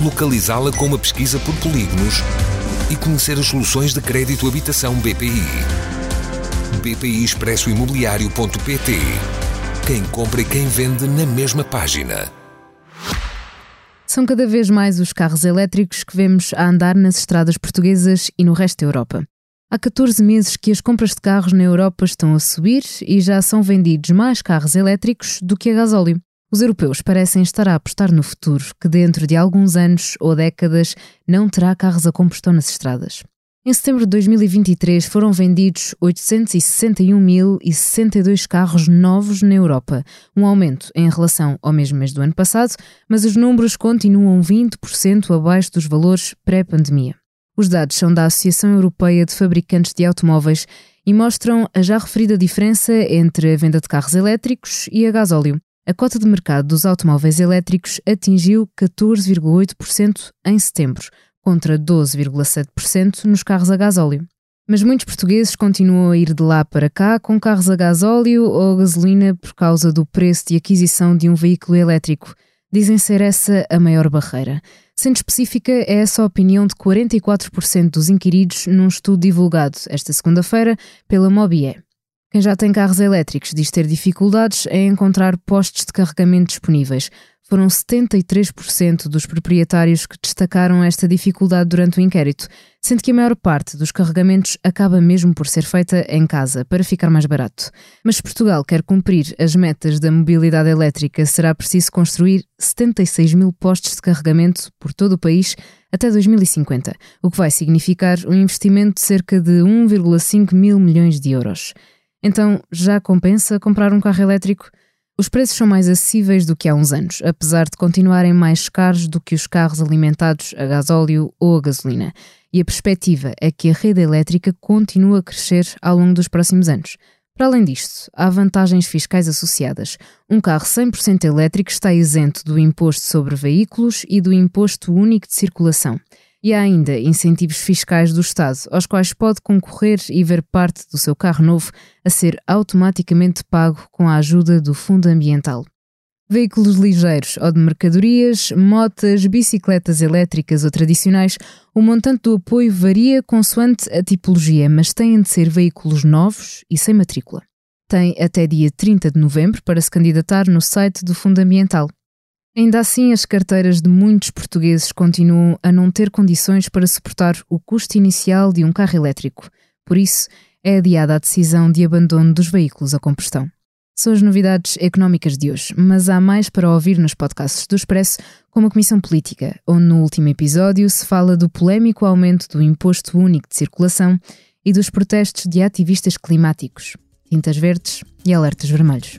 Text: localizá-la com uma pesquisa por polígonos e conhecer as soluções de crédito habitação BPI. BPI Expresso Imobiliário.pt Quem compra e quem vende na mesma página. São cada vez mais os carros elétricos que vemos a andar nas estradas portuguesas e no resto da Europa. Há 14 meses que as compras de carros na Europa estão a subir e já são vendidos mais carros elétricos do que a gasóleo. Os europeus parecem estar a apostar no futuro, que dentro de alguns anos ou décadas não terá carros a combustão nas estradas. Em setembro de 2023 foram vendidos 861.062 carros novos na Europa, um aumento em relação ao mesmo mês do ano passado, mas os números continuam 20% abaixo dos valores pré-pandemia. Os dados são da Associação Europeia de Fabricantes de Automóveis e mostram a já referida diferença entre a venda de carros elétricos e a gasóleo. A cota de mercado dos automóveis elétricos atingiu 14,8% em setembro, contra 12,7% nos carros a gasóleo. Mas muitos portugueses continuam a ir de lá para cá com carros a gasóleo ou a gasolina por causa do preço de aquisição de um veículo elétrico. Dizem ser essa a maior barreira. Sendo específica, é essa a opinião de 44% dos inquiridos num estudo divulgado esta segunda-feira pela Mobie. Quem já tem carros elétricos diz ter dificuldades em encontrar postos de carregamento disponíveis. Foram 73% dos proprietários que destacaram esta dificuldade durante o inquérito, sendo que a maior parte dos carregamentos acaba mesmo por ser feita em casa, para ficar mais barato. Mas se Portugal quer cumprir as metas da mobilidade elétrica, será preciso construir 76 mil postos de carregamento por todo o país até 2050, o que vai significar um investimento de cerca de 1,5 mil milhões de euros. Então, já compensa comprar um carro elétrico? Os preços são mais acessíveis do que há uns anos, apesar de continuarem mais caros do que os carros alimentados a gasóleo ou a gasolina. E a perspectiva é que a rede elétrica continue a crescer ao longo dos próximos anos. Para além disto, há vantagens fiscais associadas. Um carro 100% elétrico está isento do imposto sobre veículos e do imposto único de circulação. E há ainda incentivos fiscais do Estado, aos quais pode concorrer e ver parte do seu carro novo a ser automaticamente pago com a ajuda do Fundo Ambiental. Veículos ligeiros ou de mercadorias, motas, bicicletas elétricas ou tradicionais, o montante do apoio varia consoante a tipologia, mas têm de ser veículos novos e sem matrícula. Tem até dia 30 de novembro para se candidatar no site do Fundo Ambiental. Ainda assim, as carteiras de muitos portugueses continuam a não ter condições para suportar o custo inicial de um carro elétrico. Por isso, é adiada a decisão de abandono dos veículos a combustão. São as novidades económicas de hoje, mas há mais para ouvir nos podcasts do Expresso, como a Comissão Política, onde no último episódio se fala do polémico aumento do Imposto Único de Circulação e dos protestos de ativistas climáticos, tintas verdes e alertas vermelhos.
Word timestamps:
localizá-la 0.00 0.72
com 0.72 0.86
uma 0.86 0.98
pesquisa 0.98 1.38
por 1.40 1.54
polígonos 1.56 2.22
e 2.90 2.96
conhecer 2.96 3.38
as 3.38 3.46
soluções 3.46 3.92
de 3.92 4.00
crédito 4.00 4.48
habitação 4.48 4.94
BPI. 4.94 5.44
BPI 6.82 7.24
Expresso 7.24 7.68
Imobiliário.pt 7.68 8.98
Quem 9.86 10.02
compra 10.04 10.40
e 10.40 10.44
quem 10.44 10.66
vende 10.66 11.06
na 11.06 11.26
mesma 11.26 11.62
página. 11.62 12.32
São 14.06 14.26
cada 14.26 14.46
vez 14.46 14.68
mais 14.70 14.98
os 14.98 15.12
carros 15.12 15.44
elétricos 15.44 16.02
que 16.02 16.16
vemos 16.16 16.52
a 16.54 16.66
andar 16.66 16.96
nas 16.96 17.18
estradas 17.18 17.56
portuguesas 17.56 18.30
e 18.36 18.44
no 18.44 18.54
resto 18.54 18.80
da 18.80 18.86
Europa. 18.86 19.24
Há 19.70 19.78
14 19.78 20.20
meses 20.24 20.56
que 20.56 20.72
as 20.72 20.80
compras 20.80 21.10
de 21.10 21.20
carros 21.20 21.52
na 21.52 21.62
Europa 21.62 22.04
estão 22.04 22.34
a 22.34 22.40
subir 22.40 22.82
e 23.02 23.20
já 23.20 23.40
são 23.40 23.62
vendidos 23.62 24.10
mais 24.10 24.42
carros 24.42 24.74
elétricos 24.74 25.38
do 25.40 25.56
que 25.56 25.70
a 25.70 25.74
gasóleo. 25.74 26.20
Os 26.52 26.60
europeus 26.60 27.00
parecem 27.00 27.42
estar 27.42 27.68
a 27.68 27.76
apostar 27.76 28.10
no 28.10 28.24
futuro, 28.24 28.64
que 28.80 28.88
dentro 28.88 29.24
de 29.24 29.36
alguns 29.36 29.76
anos 29.76 30.16
ou 30.18 30.34
décadas 30.34 30.96
não 31.26 31.48
terá 31.48 31.76
carros 31.76 32.08
a 32.08 32.12
combustão 32.12 32.52
nas 32.52 32.68
estradas. 32.68 33.22
Em 33.64 33.72
setembro 33.72 34.00
de 34.00 34.10
2023 34.10 35.06
foram 35.06 35.32
vendidos 35.32 35.94
861.062 36.02 38.48
carros 38.48 38.88
novos 38.88 39.42
na 39.42 39.54
Europa, 39.54 40.02
um 40.36 40.44
aumento 40.44 40.90
em 40.96 41.08
relação 41.08 41.56
ao 41.62 41.72
mesmo 41.72 42.00
mês 42.00 42.12
do 42.12 42.20
ano 42.20 42.34
passado, 42.34 42.74
mas 43.08 43.24
os 43.24 43.36
números 43.36 43.76
continuam 43.76 44.40
20% 44.40 45.32
abaixo 45.32 45.70
dos 45.70 45.86
valores 45.86 46.34
pré-pandemia. 46.44 47.14
Os 47.56 47.68
dados 47.68 47.96
são 47.96 48.12
da 48.12 48.24
Associação 48.24 48.72
Europeia 48.72 49.24
de 49.24 49.34
Fabricantes 49.34 49.94
de 49.94 50.04
Automóveis 50.04 50.66
e 51.06 51.14
mostram 51.14 51.68
a 51.72 51.80
já 51.80 51.96
referida 51.96 52.36
diferença 52.36 52.92
entre 52.92 53.52
a 53.52 53.56
venda 53.56 53.80
de 53.80 53.86
carros 53.86 54.16
elétricos 54.16 54.88
e 54.90 55.06
a 55.06 55.12
gasóleo. 55.12 55.60
A 55.90 55.92
cota 55.92 56.20
de 56.20 56.24
mercado 56.24 56.68
dos 56.68 56.86
automóveis 56.86 57.40
elétricos 57.40 58.00
atingiu 58.08 58.64
14,8% 58.80 60.30
em 60.46 60.56
setembro, 60.56 61.08
contra 61.42 61.76
12,7% 61.76 63.24
nos 63.24 63.42
carros 63.42 63.72
a 63.72 63.76
gasóleo. 63.76 64.24
Mas 64.68 64.84
muitos 64.84 65.04
portugueses 65.04 65.56
continuam 65.56 66.12
a 66.12 66.16
ir 66.16 66.32
de 66.32 66.44
lá 66.44 66.64
para 66.64 66.88
cá 66.88 67.18
com 67.18 67.40
carros 67.40 67.68
a 67.68 67.74
gasóleo 67.74 68.44
ou 68.44 68.74
a 68.74 68.76
gasolina 68.76 69.34
por 69.34 69.52
causa 69.52 69.92
do 69.92 70.06
preço 70.06 70.44
de 70.50 70.56
aquisição 70.56 71.16
de 71.16 71.28
um 71.28 71.34
veículo 71.34 71.76
elétrico. 71.76 72.36
Dizem 72.72 72.96
ser 72.96 73.20
essa 73.20 73.66
a 73.68 73.80
maior 73.80 74.08
barreira. 74.08 74.62
Sendo 74.94 75.16
específica, 75.16 75.72
é 75.72 75.94
essa 75.94 76.22
a 76.22 76.26
opinião 76.26 76.68
de 76.68 76.74
44% 76.76 77.90
dos 77.90 78.08
inquiridos 78.08 78.68
num 78.68 78.86
estudo 78.86 79.22
divulgado 79.22 79.76
esta 79.88 80.12
segunda-feira 80.12 80.76
pela 81.08 81.28
Mobie. 81.28 81.82
Quem 82.32 82.40
já 82.40 82.54
tem 82.54 82.70
carros 82.70 83.00
elétricos 83.00 83.50
diz 83.52 83.72
ter 83.72 83.88
dificuldades 83.88 84.64
em 84.70 84.86
encontrar 84.86 85.36
postos 85.38 85.84
de 85.84 85.92
carregamento 85.92 86.50
disponíveis. 86.50 87.10
Foram 87.42 87.66
73% 87.66 89.08
dos 89.08 89.26
proprietários 89.26 90.06
que 90.06 90.16
destacaram 90.22 90.84
esta 90.84 91.08
dificuldade 91.08 91.70
durante 91.70 91.98
o 91.98 92.00
inquérito, 92.00 92.46
sendo 92.80 93.02
que 93.02 93.10
a 93.10 93.14
maior 93.14 93.34
parte 93.34 93.76
dos 93.76 93.90
carregamentos 93.90 94.56
acaba 94.62 95.00
mesmo 95.00 95.34
por 95.34 95.48
ser 95.48 95.64
feita 95.64 96.06
em 96.08 96.24
casa, 96.24 96.64
para 96.64 96.84
ficar 96.84 97.10
mais 97.10 97.26
barato. 97.26 97.72
Mas 98.04 98.14
se 98.14 98.22
Portugal 98.22 98.64
quer 98.64 98.84
cumprir 98.84 99.34
as 99.36 99.56
metas 99.56 99.98
da 99.98 100.12
mobilidade 100.12 100.70
elétrica, 100.70 101.26
será 101.26 101.52
preciso 101.52 101.90
construir 101.90 102.44
76 102.60 103.34
mil 103.34 103.52
postos 103.52 103.96
de 103.96 104.02
carregamento 104.02 104.70
por 104.78 104.94
todo 104.94 105.14
o 105.14 105.18
país 105.18 105.56
até 105.90 106.08
2050, 106.08 106.92
o 107.20 107.28
que 107.28 107.36
vai 107.36 107.50
significar 107.50 108.18
um 108.24 108.34
investimento 108.34 108.94
de 108.94 109.00
cerca 109.00 109.40
de 109.40 109.62
1,5 109.64 110.54
mil 110.54 110.78
milhões 110.78 111.18
de 111.18 111.32
euros. 111.32 111.74
Então, 112.22 112.62
já 112.70 113.00
compensa 113.00 113.58
comprar 113.58 113.92
um 113.92 114.00
carro 114.00 114.22
elétrico? 114.22 114.70
Os 115.18 115.28
preços 115.28 115.56
são 115.56 115.66
mais 115.66 115.88
acessíveis 115.88 116.46
do 116.46 116.56
que 116.56 116.68
há 116.68 116.74
uns 116.74 116.92
anos, 116.92 117.20
apesar 117.24 117.64
de 117.64 117.76
continuarem 117.76 118.32
mais 118.32 118.68
caros 118.68 119.06
do 119.06 119.20
que 119.20 119.34
os 119.34 119.46
carros 119.46 119.80
alimentados 119.80 120.54
a 120.56 120.64
gasóleo 120.66 121.32
ou 121.38 121.56
a 121.56 121.60
gasolina. 121.60 122.12
E 122.52 122.60
a 122.60 122.64
perspectiva 122.64 123.32
é 123.40 123.50
que 123.50 123.70
a 123.70 123.72
rede 123.72 124.00
elétrica 124.00 124.54
continue 124.60 125.18
a 125.18 125.22
crescer 125.22 125.66
ao 125.80 125.96
longo 125.96 126.14
dos 126.14 126.28
próximos 126.28 126.68
anos. 126.68 126.96
Para 127.34 127.46
além 127.46 127.64
disto, 127.64 128.10
há 128.12 128.28
vantagens 128.28 128.86
fiscais 128.86 129.28
associadas. 129.28 129.96
Um 130.28 130.40
carro 130.40 130.64
100% 130.64 131.24
elétrico 131.24 131.70
está 131.70 131.92
isento 131.92 132.44
do 132.44 132.58
imposto 132.58 133.02
sobre 133.02 133.34
veículos 133.34 134.04
e 134.08 134.20
do 134.20 134.32
imposto 134.32 134.92
único 134.92 135.26
de 135.26 135.34
circulação. 135.34 135.98
E 136.42 136.54
há 136.54 136.62
ainda 136.62 136.98
incentivos 136.98 137.58
fiscais 137.58 138.14
do 138.14 138.20
Estado, 138.22 138.60
aos 138.70 138.86
quais 138.86 139.12
pode 139.12 139.42
concorrer 139.42 140.00
e 140.08 140.24
ver 140.24 140.42
parte 140.42 140.88
do 140.90 140.96
seu 140.96 141.14
carro 141.14 141.44
novo 141.44 141.70
a 142.02 142.08
ser 142.08 142.40
automaticamente 142.46 143.44
pago 143.44 143.86
com 143.92 144.08
a 144.08 144.16
ajuda 144.16 144.58
do 144.58 144.72
Fundo 144.72 145.06
Ambiental. 145.06 145.66
Veículos 146.30 146.76
ligeiros 146.76 147.36
ou 147.38 147.52
de 147.52 147.58
mercadorias, 147.58 148.52
motas, 148.52 149.26
bicicletas 149.26 150.00
elétricas 150.00 150.64
ou 150.64 150.70
tradicionais, 150.70 151.36
o 151.74 151.82
montante 151.82 152.22
do 152.22 152.36
apoio 152.36 152.72
varia 152.72 153.22
consoante 153.22 153.92
a 153.92 154.02
tipologia, 154.02 154.68
mas 154.68 154.94
têm 154.94 155.20
de 155.20 155.28
ser 155.28 155.50
veículos 155.50 156.04
novos 156.04 156.64
e 156.70 156.78
sem 156.78 156.94
matrícula. 156.94 157.42
Tem 157.86 158.14
até 158.18 158.46
dia 158.46 158.70
30 158.70 159.10
de 159.10 159.20
novembro 159.20 159.60
para 159.62 159.80
se 159.80 159.90
candidatar 159.90 160.46
no 160.48 160.60
site 160.60 161.04
do 161.04 161.14
Fundo 161.14 161.40
Ambiental. 161.40 161.88
Ainda 162.60 162.78
assim, 162.78 163.10
as 163.10 163.24
carteiras 163.24 163.80
de 163.80 163.88
muitos 163.88 164.30
portugueses 164.30 164.92
continuam 164.92 165.58
a 165.62 165.72
não 165.72 165.90
ter 165.90 166.10
condições 166.10 166.68
para 166.68 166.86
suportar 166.86 167.34
o 167.48 167.58
custo 167.58 167.96
inicial 167.96 168.52
de 168.52 168.62
um 168.62 168.70
carro 168.70 168.94
elétrico. 168.96 169.48
Por 169.82 169.96
isso, 169.96 170.28
é 170.62 170.76
adiada 170.76 171.14
a 171.14 171.18
decisão 171.18 171.72
de 171.72 171.82
abandono 171.82 172.34
dos 172.34 172.48
veículos 172.48 172.92
a 172.92 172.98
combustão. 172.98 173.50
São 173.96 174.12
as 174.12 174.20
novidades 174.20 174.76
económicas 174.78 175.38
de 175.38 175.50
hoje, 175.50 175.72
mas 175.74 176.10
há 176.10 176.20
mais 176.20 176.50
para 176.50 176.70
ouvir 176.70 176.98
nos 176.98 177.14
podcasts 177.14 177.66
do 177.66 177.76
Expresso, 177.76 178.18
como 178.50 178.66
a 178.66 178.70
Comissão 178.70 179.00
Política, 179.00 179.58
onde 179.66 179.86
no 179.86 180.02
último 180.02 180.28
episódio 180.28 180.90
se 180.90 181.06
fala 181.06 181.38
do 181.38 181.48
polémico 181.48 182.04
aumento 182.04 182.46
do 182.46 182.60
Imposto 182.60 183.16
Único 183.16 183.48
de 183.48 183.56
Circulação 183.56 184.20
e 184.62 184.70
dos 184.70 184.90
protestos 184.90 185.46
de 185.46 185.62
ativistas 185.62 186.18
climáticos, 186.18 186.94
tintas 187.26 187.56
verdes 187.56 188.04
e 188.26 188.34
alertas 188.34 188.68
vermelhos. 188.68 189.18